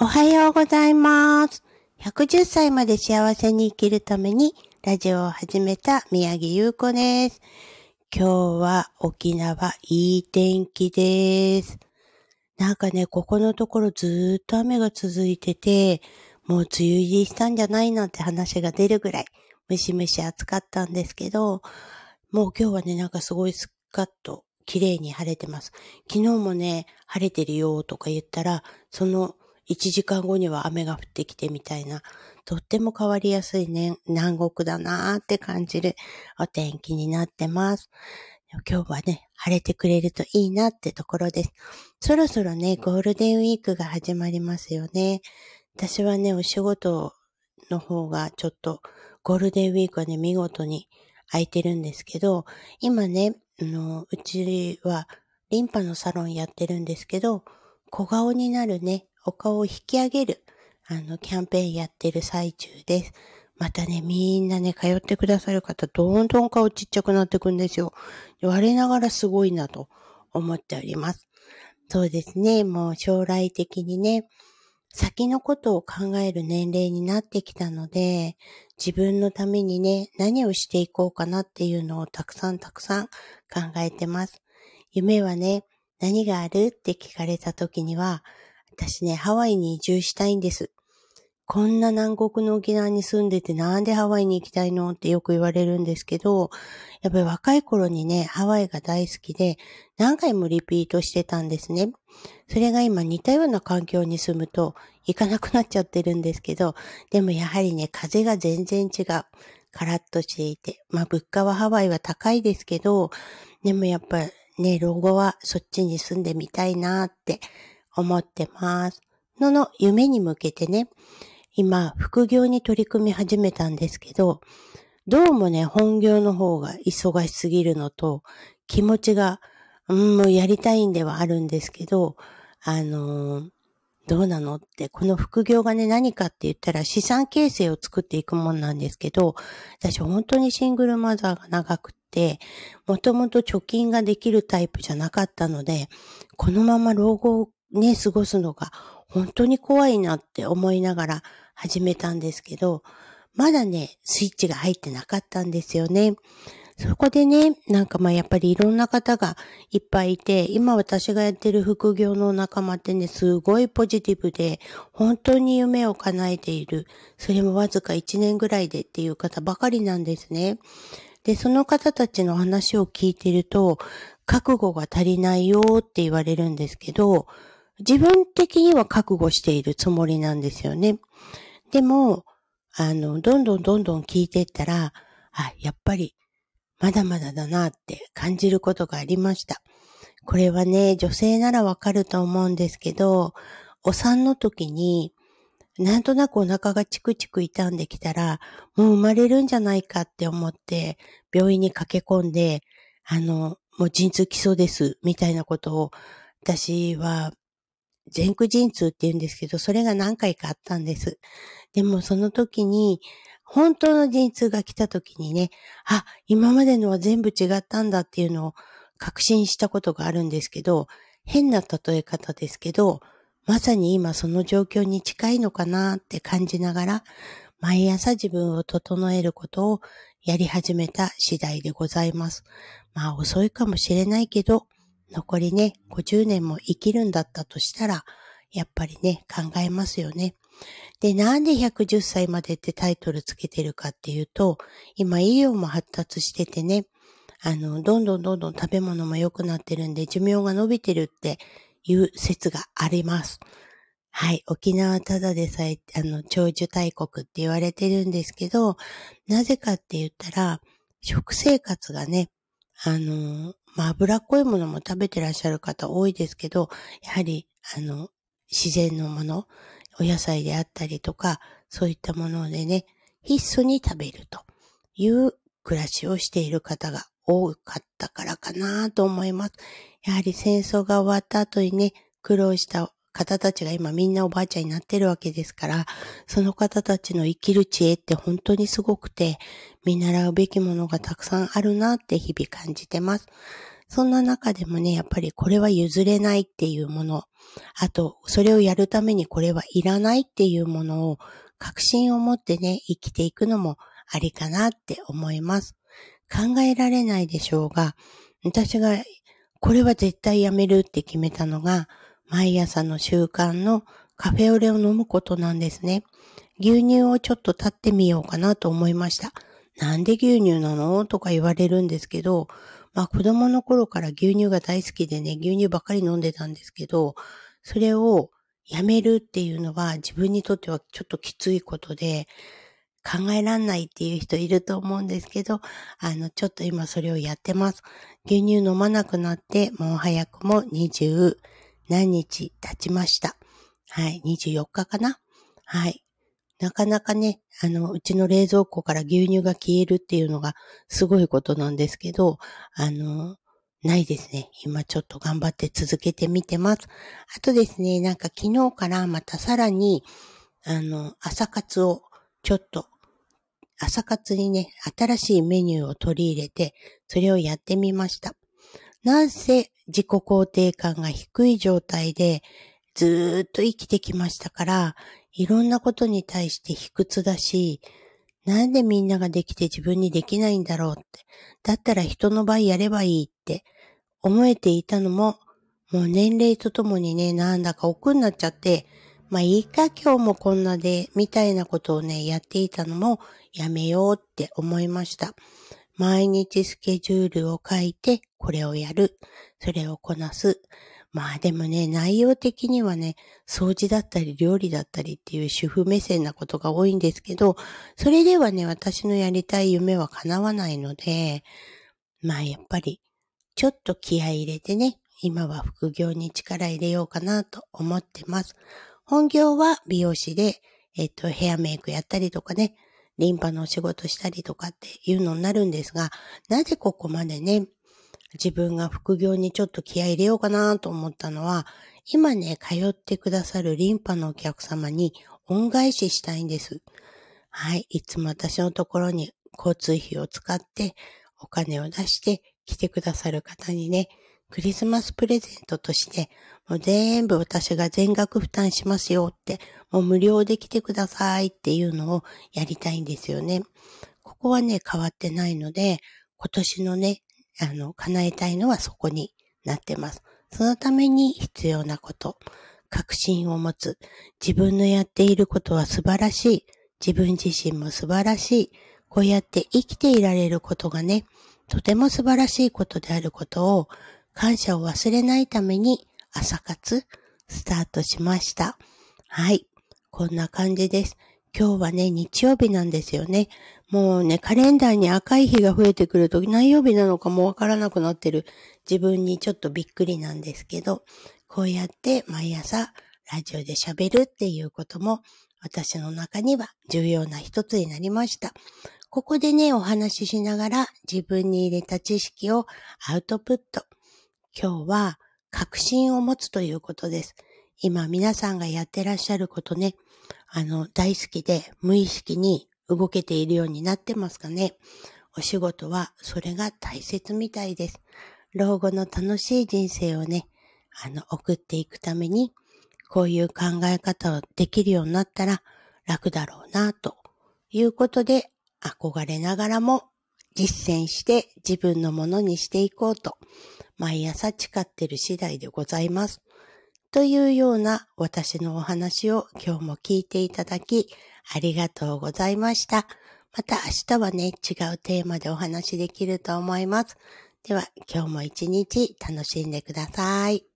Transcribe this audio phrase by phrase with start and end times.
[0.00, 1.62] おはようございます。
[2.00, 4.52] 110歳まで幸せに生きるために
[4.82, 7.40] ラジオを始めた宮城優子です。
[8.12, 11.78] 今日は沖縄いい天気です。
[12.58, 16.02] なんかね、ここのところずーっと雨が続いてて、
[16.44, 19.26] もう梅雨入りしたんじゃないなんて話が出るぐらい
[19.68, 21.62] ムシムシ暑かったんですけど、
[22.32, 25.70] もう今日はね、なんかすごいスカッと綺麗に晴れてます。
[26.10, 29.36] 昨日もね、晴れてるよとか言ったら、その
[29.68, 32.02] 1時間後には雨が降ってきてみたいな、
[32.44, 35.96] とっても変わりやすいね、南国だなーって感じる
[36.38, 37.90] お天気になってます。
[38.68, 41.52] 今日はね、晴れてくれるといいなってところです。
[42.00, 45.22] そろそろね、ゴールデンウィークが始まりますよね。
[45.74, 47.14] 私はね、お仕事
[47.70, 48.80] の方がちょっと、
[49.22, 50.88] ゴールデンウィークはね、見事に
[51.30, 52.44] 空いてるんですけど、
[52.78, 55.08] 今ね、あの、うちは
[55.50, 57.42] リンパのサロンやってるんですけど、
[57.90, 60.44] 小顔になるね、お顔を引き上げる、
[60.86, 63.12] あの、キャンペーンやってる最中です。
[63.56, 67.92] またね、みんなね、通ってくださる方、どんどん顔ちっちゃくなってくんですよ。
[68.42, 69.88] 我ながらすごいなと
[70.32, 71.28] 思っております。
[71.88, 74.26] そうですね、もう将来的にね、
[74.96, 78.36] 先のことを考える年齢になってきたので、
[78.78, 83.10] 自分のためにね、何をしていこうかなっていうのをたくさんたくさん考
[83.78, 84.42] えてます。
[84.92, 85.64] 夢はね、
[86.00, 88.22] 何があるって聞かれた時には、
[88.76, 90.70] 私ね、ハワイに移住したいんです。
[91.46, 96.50] こんな南国の沖縄に住んでてなんでハワイに行きたいのってよく言われるんですけど、
[97.02, 99.58] やっぱり若い頃にね、ハワイが大好きで
[99.96, 101.92] 何回もリピートしてたんですね。
[102.48, 106.74] それが今似たような環境に住むと行かなくなっちゃってるんですけど、
[107.10, 109.06] でもやはりね、風が全然違う。
[109.70, 110.84] カラッとしていて。
[110.88, 113.10] まあ物価はハワイは高いですけど、
[113.62, 114.18] でもやっぱ
[114.58, 117.40] ね、老後はそっちに住んでみたいなって
[117.96, 119.00] 思ってます。
[119.40, 120.88] のの夢に向けてね、
[121.54, 124.40] 今、副業に取り組み始めたんですけど、
[125.06, 128.22] どうもね、本業の方が忙しすぎるのと、
[128.66, 129.40] 気持ちが、
[129.88, 132.16] うん、もうやりたいんではあるんですけど、
[132.62, 133.54] あのー
[134.06, 139.34] どうなのって、この副業がね、何かって言ったら資産形成を作っていくもんなんですけど、
[139.80, 142.38] 私本当にシングルマザーが長くって、
[142.86, 145.88] もともと貯金ができるタイプじゃなかったので、
[146.36, 148.72] このまま老後をね、過ごすのが
[149.08, 151.22] 本当に怖いなって思いながら
[151.54, 152.82] 始めたんですけど、
[153.34, 156.14] まだね、スイッチが入ってなかったんですよね。
[156.76, 159.36] そこでね、なんかまあやっぱりいろんな方が
[159.70, 164.58] いっぱいいて、今私がやってる副業の仲間ってね、すごいポジティブで、
[164.92, 166.86] 本当に夢を叶えている、
[167.16, 170.58] それもわずか1年ぐらいでっていう方ばかりなんですね。
[171.22, 173.78] で、その方たちの話を聞いてると、
[174.26, 177.26] 覚悟が足りないよって言われるんですけど、
[177.80, 180.98] 自分的には覚悟しているつもりなんですよね。
[181.72, 182.24] でも、
[182.76, 184.92] あの、どんどんどんどん聞いていったら、
[185.32, 186.14] あ、やっぱり、
[186.78, 189.62] まだまだだなって感じることがありました。
[190.24, 193.34] これはね、女性ならわかると思うんですけど、
[193.82, 195.12] お産の時に、
[195.78, 198.40] なんとなくお腹がチクチク痛んできたら、
[198.76, 200.98] もう生まれるんじゃないかって思って、
[201.32, 202.62] 病院に駆け込んで、
[203.04, 205.90] あの、もう陣痛来そうです、みたいなことを、
[206.42, 207.32] 私は、
[208.14, 211.18] 前駆陣痛って言うんですけど、それが何回かあったんです。
[211.72, 213.00] でもその時に、
[213.44, 215.50] 本当の陣痛が来た時にね、
[215.86, 218.54] あ、今までのは全部違ったんだっていうのを
[218.98, 220.86] 確信したことがあるんですけど、
[221.24, 223.00] 変な例え方ですけど、
[223.46, 227.04] まさに今その状況に近いのかなって感じながら、
[227.60, 229.80] 毎朝自分を整えることを
[230.22, 232.44] やり始めた次第でございます。
[232.94, 234.66] まあ遅いかもしれないけど、
[235.14, 238.04] 残りね、50年も生きるんだったとしたら、
[238.52, 240.34] やっぱりね、考えますよね。
[241.00, 244.58] で、なんで110歳までってタイトルつけてるかっていうと、
[244.96, 246.86] 今医療も発達しててね、
[247.42, 251.38] あの、どんどんどんどん食べ物も良くなってるんで寿命が伸びてるって
[251.84, 253.38] いう説があります。
[254.10, 254.44] はい。
[254.46, 258.76] 沖縄ただでさえ、あの、長寿大国って言われてるんですけど、
[259.28, 260.60] なぜかって言ったら、
[261.02, 262.30] 食生活がね、
[262.82, 266.68] あの、まあ、脂っこいものも食べてらっしゃる方多いですけど、
[267.02, 268.10] やはり、あの、
[268.50, 269.46] 自然のもの、
[270.00, 272.84] お野菜であったりとか、そういったものでね、
[273.22, 274.40] 必須に食べると
[274.94, 275.32] いう
[275.62, 279.52] 暮らしをしている方が多かったからかなと思います。
[280.04, 281.92] やはり戦争が終わった後にね、
[282.22, 285.86] 苦労した方たちが今みんなおばあちゃんになってるわけですから、
[286.26, 289.38] その方たちの生きる知恵って本当にすごくて、
[289.86, 293.26] 見習うべきものがたくさんあるなって日々感じてます。
[293.88, 297.22] そんな中でもね、やっぱりこれは譲れないっていうもの、
[297.78, 301.18] あと、それをやるためにこれはいらないっていうものを
[301.58, 303.76] 確信を持ってね、生きていくのも
[304.10, 305.76] ありかなって思います。
[306.28, 307.94] 考えられないでしょうが、
[308.44, 308.96] 私が
[309.60, 311.88] これは絶対やめるって決めたのが、
[312.28, 313.84] 毎朝の習慣の
[314.16, 316.04] カフェオレを飲むことなんですね。
[316.60, 319.32] 牛乳をちょっと立ってみようかなと思いました。
[319.78, 321.04] なんで牛乳なの？
[321.04, 322.48] とか言われるんですけど、
[322.92, 327.14] まあ子供の頃から牛乳が大好きでね、牛乳ばっかり飲んでたんですけど、
[327.62, 328.30] それを
[328.66, 332.28] やめるっていうのは自分にとってはちょっときついことで、
[333.04, 335.60] 考えらんないっていう人いると思うんですけど、
[335.98, 337.82] あの、ちょっと今それをやってます。
[338.24, 341.34] 牛乳飲まなくなって、もう早くも20
[341.88, 343.36] 何日経ちました。
[343.90, 345.18] はい、24日かな
[345.64, 346.04] はい。
[346.60, 350.54] なかなかね、あの、うちの冷蔵庫から牛乳が消えるっていうのが
[350.88, 352.38] すごいことなんですけど、
[352.74, 353.36] あの、
[353.82, 354.48] ないですね。
[354.64, 356.88] 今ちょっと頑張って続けてみてます。
[357.36, 360.02] あとですね、なんか昨日からまたさらに、
[360.64, 362.02] あの、朝活を
[362.42, 362.86] ちょっと、
[363.78, 366.72] 朝活にね、新しいメニューを取り入れて、
[367.08, 368.34] それをやってみました。
[369.04, 372.42] なんせ自己肯定感が低い状態で
[372.94, 374.96] ずっと生きてきましたから、
[375.34, 377.82] いろんなことに対して卑屈だし、
[378.46, 381.26] なんでみんなができて自分にできないんだろうって。
[381.62, 383.62] だったら人の場合やればいいって
[384.22, 385.38] 思えていたのも、
[385.92, 388.86] もう年齢とともにね、なんだか億になっちゃって、
[389.28, 393.20] まあいいか今日もこんなで、みたいなことをね、やっていたのも
[393.52, 395.34] やめようって思いました。
[395.96, 399.18] 毎日スケジュールを書いて、これをやる。
[399.60, 400.60] それをこなす。
[401.12, 403.14] まあでもね、内容的にはね、
[403.48, 407.56] 掃除だったり料理だったりっていう主婦目線なことが多いんですけど、
[407.96, 411.44] それではね、私のやりたい夢は叶わないので、
[412.20, 413.00] まあやっぱり
[413.54, 418.56] ちょっと気合い入れてね、今は副業に力入れようかなと思ってます。
[419.04, 420.60] 本業は美容師で、
[420.96, 422.74] えっと、ヘアメイクやったりとかね、
[423.18, 426.10] リンパのお仕事したりとかっていうのになるんですが、
[426.48, 427.66] なぜここまでね、
[428.34, 431.66] 自分が副業にちょっと気合い入れようかなと思ったのは、
[432.12, 435.14] 今ね、通ってくださるリンパのお客様に
[435.46, 436.80] 恩返ししたいんです。
[437.50, 437.86] はい。
[437.88, 440.96] いつも私のところに交通費を使って
[441.40, 444.08] お金を出して来てくださる方にね、
[444.54, 446.30] クリスマスプレゼントとして、
[446.68, 449.58] もう全部私が全額負担しますよって、
[449.90, 452.22] もう無料で来てくださいっていうのを
[452.52, 453.62] やりたいんですよね。
[454.22, 455.98] ここはね、変わってないので、
[456.36, 457.22] 今年のね、
[457.58, 459.34] あの、叶えたいのはそこに
[459.64, 460.22] なってます。
[460.52, 462.38] そのために必要なこと、
[462.90, 463.98] 確信を持つ、
[464.40, 466.66] 自分のやっていることは素晴らしい、
[467.04, 468.72] 自分自身も素晴らしい、
[469.08, 471.24] こうやって生きていられることがね、
[471.66, 473.88] とても素晴らしいことであることを
[474.34, 477.06] 感謝を忘れないために朝活
[477.48, 478.76] スタートしました。
[479.28, 479.66] はい。
[480.10, 481.16] こんな感じです。
[481.56, 483.48] 今日はね、日曜日なんですよね。
[483.90, 488.44] もうね、カレンダーに赤い日が増えてくると何曜日なのかもわからなくなってる
[488.90, 491.04] 自分にちょっとびっくりなんですけど、
[491.46, 492.92] こうやって毎朝
[493.32, 495.22] ラジオで喋るっていうことも
[495.62, 498.52] 私の中には重要な一つになりました。
[499.10, 502.66] ここでね、お話ししながら自分に入れた知識を
[503.06, 503.84] アウトプット。
[504.56, 505.18] 今日は
[505.50, 507.34] 確信を持つということです。
[507.82, 509.96] 今皆さんがやってらっしゃることね、
[510.48, 514.76] あの、大好きで無意識に動けているようになってますかね。
[515.36, 518.00] お仕事はそれが大切みたいです。
[518.54, 520.46] 老後の楽しい人生をね、
[521.02, 522.52] あの、送っていくために、
[523.10, 525.62] こういう考え方をできるようになったら
[526.06, 527.16] 楽だろうな、と
[527.72, 530.04] いうことで憧れながらも
[530.54, 533.36] 実践して自分のものにしていこうと
[533.98, 536.40] 毎朝誓ってる次第でございます。
[537.10, 541.08] というような私のお話を今日も聞いていただき
[541.54, 543.06] ありがとうございました。
[543.56, 547.16] また明日はね、違うテーマでお話できると思います。
[547.62, 550.73] では今日も一日楽しんでください。